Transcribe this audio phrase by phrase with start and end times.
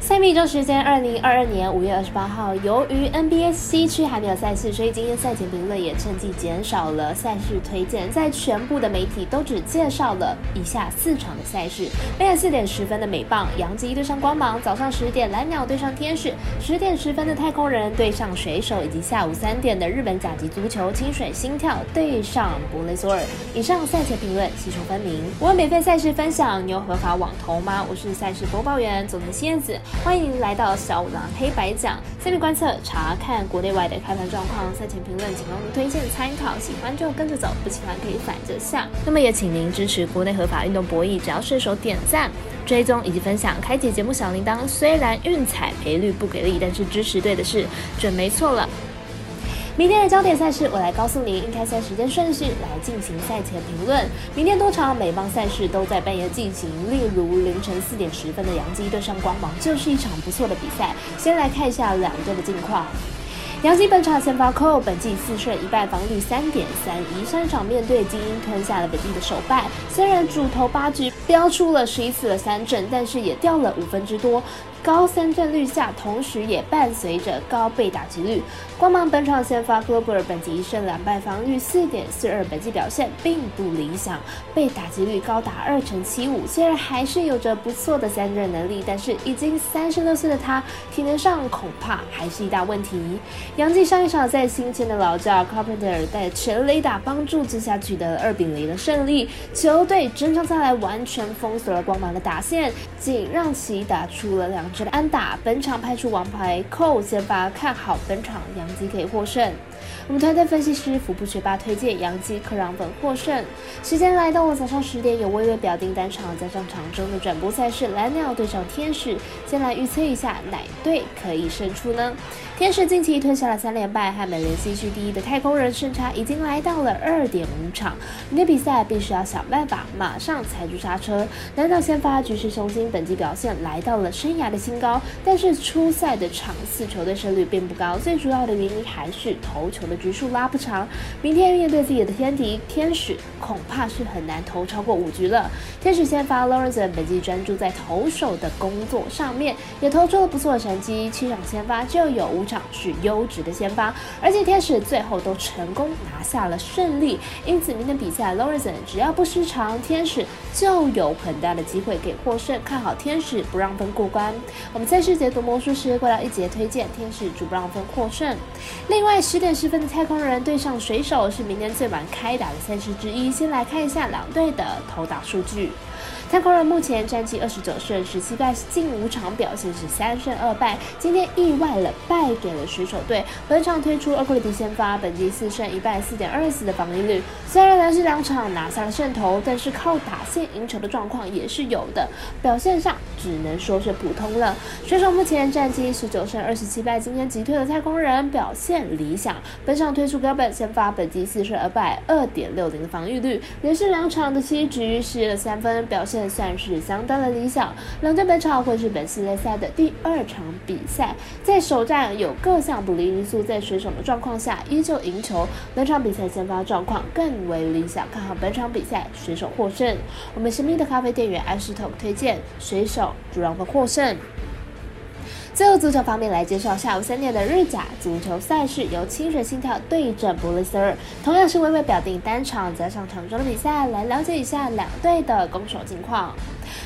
[0.00, 11.86] 赛米周时间，二零二二年五月二十八号，由于 NBA 西区还没有赛事，所以今天赛前评论也趁机减少了赛事推荐，在全部的媒体都只介绍了以下四场的赛事：
[12.18, 23.20] 半夜四点十分的美棒，杨基对上光芒；早上十点蓝鸟对上天使；十点十分的太空人对上水手；以及下午三点的日本甲级足球清水心跳对上博雷索尔。
[23.54, 25.22] 以上赛前评论细数分明。
[25.38, 27.84] 我有免费赛事分享，你有合法网投吗？
[27.88, 29.78] 我是赛事播报员佐藤蝎子。
[30.02, 38.88] 欢迎来到小五郎黑白讲，下面观测查看国内外的开盘状况，赛前评论仅供您推荐参考，喜欢就跟着走，不喜欢可以反着下。
[39.04, 42.30] 那么也请您支持国内合法运动博弈，只要顺手点赞、
[42.64, 44.66] 追踪以及分享，开启节目小铃铛。
[44.66, 47.66] 虽然运彩赔率不给力，但是支持对的事
[47.98, 48.66] 准没错了。
[49.76, 54.04] 明天的焦点赛事，我来告诉您应开赛时间顺序来进行赛前评论。
[54.34, 60.94] 明天多场美邦赛事都在半夜进行，例如凌晨四点十分的杨基对上光芒，就是一场不错的比赛。
[61.16, 62.84] 先来看一下两队的近况。
[63.62, 67.24] 杨基本场先发扣，本季四胜一败，防率三点三一。
[67.26, 69.66] 上场面对精英，吞下了本季的首败。
[69.90, 74.42] 虽然主投八局飙出了十一次的三振，但是也掉了五分之多。
[74.82, 78.42] 高三振率下，同时也伴随着高被打击率。
[78.78, 84.18] 光芒本场先发 Glover，本季一胜两败，防御四点四二，本季表现并不理想，
[84.54, 86.46] 被打击率高达二成七五。
[86.46, 92.98] 虽然还是有着不错的三振能力，但是已经三十六岁的他，体能上恐怕还是一大问题。
[93.56, 104.70] 杨基上一场在新签的老将 Carpenter 在全垒打帮助之下取得了二比零的胜利，球队整场下来完全封锁了光芒的打线，仅让其打出了两。
[104.80, 109.52] 的安打，本场派出王牌寇先发，看好本场杨基可以获胜。
[110.06, 113.44] 我们团队分析师福布学霸推荐杨基克朗本获胜。
[113.82, 119.16] 时间来到了早上十点，有微微表定单场加上场中的转播赛事，蓝鸟对上天使。
[119.46, 122.12] 先来预测一下哪队可以胜出呢？
[122.56, 127.96] 天使近期推下了三连败，和美联西区第一的太空人胜差已经来到了二点五场。
[128.28, 131.26] 明天比赛必须要想办法马上踩住刹车。
[131.56, 140.86] 蓝鸟先发局势雄心，本季表现来到了生涯的新高，但是初赛的场次球队胜率并不高，最主要的原因还是投球的局数拉不长。
[141.22, 145.50] 明天面对自己的天敌天使，恐怕是很难投超过五局了。
[145.80, 152.60] 天使先发 Lawrence 本季专注在投手的工作上面，也投出了不错的成绩，七场先发就有五场。
[152.72, 162.60] 是优质的先发，而且天使最后都成功拿下了胜利，因此明天比赛 Lawrence 只要不失常，天使就有很大的机会给获胜。
[162.64, 164.34] 看好天使不让分过关。
[164.72, 168.36] 我们赛事解读魔术师过来一节推荐天使主不让分获胜。
[168.88, 173.30] 另外十点十分的太空人对上水手是明天最晚开打的赛事之一。
[173.30, 175.70] 先来看一下两队的投打数据。
[176.30, 180.78] 太空人目前战绩二十九胜十七败，近五场表现是三胜二败。
[180.98, 183.24] 今天意外了，败给了水手队。
[183.48, 187.22] 本场推出二库里迪先发，本季四胜一败，四点二四的防御率。
[187.48, 192.08] 虽然连续两场拿下了胜投，但是靠打线赢球的状况也是有的。
[192.40, 194.54] 表现上只能说是普通了。
[194.86, 199.34] 水手目前战绩十九胜二十七败，今天击退了太空人，表现理想。
[199.66, 203.42] 本场推出高本先发，本季四胜二败，二点六零的防御率。
[203.62, 206.30] 连续两场的七局失了三分，表现。
[206.30, 207.74] 算是相当的理想。
[208.02, 215.46] 两队本场会是本系列赛的第二场比赛，在首战有各项不利因素在水手的状况下，依旧赢球。
[215.74, 219.96] 本场比赛先发状况更为理想，看好本场比赛水手获胜。
[220.34, 224.16] 我们神秘的咖啡店员艾斯特推荐水手主让分获胜。
[225.60, 236.34] 最后足球方面来介绍下午三点的日甲足球赛事，由清水心跳对阵布雷斯尔，同样是微微表定单场加上场中的比赛，来了解一下两队的攻守近况。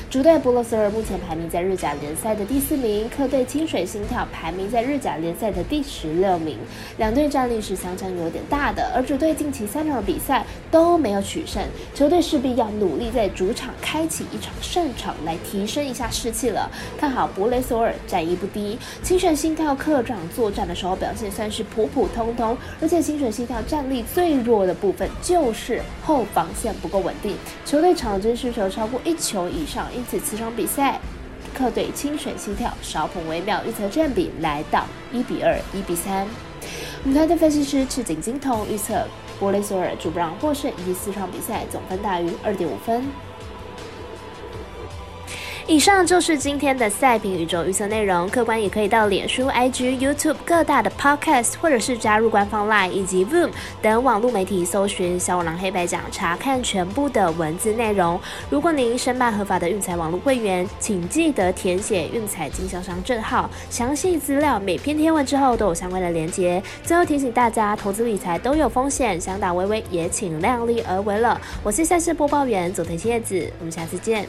[0.09, 6.57] 主队布洛斯尔目前排名在日甲联赛的第四名，客队清水心跳排名在日甲联赛的第十六名。
[6.97, 11.61] 两队战力是相差有点大的，而主队近期三场比赛都没有取胜，
[11.93, 16.71] 球队势必要努力在主场开启一场胜场来提升一下士气了。
[16.97, 18.77] 看好布雷索尔战意不低。
[19.03, 29.74] 清水心跳客场作战的时候表现算是普普通通，而且清水心跳战力最弱的部分就是后防线不够稳定，球队场均需求超过一球以上。
[29.75, 30.97] 场因此，此场比赛
[31.53, 36.25] 客队清水心跳少捧微妙，预测占比来到一比二、一比三。
[37.03, 39.05] 我们团队分析师赤井金童预测
[39.37, 43.05] 波雷索尔主不让获胜，以及四场比赛总分大于二点五分。
[45.67, 53.49] 以上就是今天的赛评宇宙预测内容，客官也可以到脸书、IG、YouTube 各大的 Podcast，或者是加入官方 Line 以及 Voom
[53.81, 58.19] 等网络媒体搜寻“小五郎黑白奖”，查看全部的文字内容。
[58.47, 66.61] 如果您申办合法的运彩网络会员，请记得填写运彩经销商证号，详细资料每篇贴文之后都有相关的连接。
[66.83, 71.41] 最后提醒大家，投资理财都有风险，想打微微也请量力而为了。
[71.63, 74.27] 我是赛事播报员佐藤叶子，我们下次见。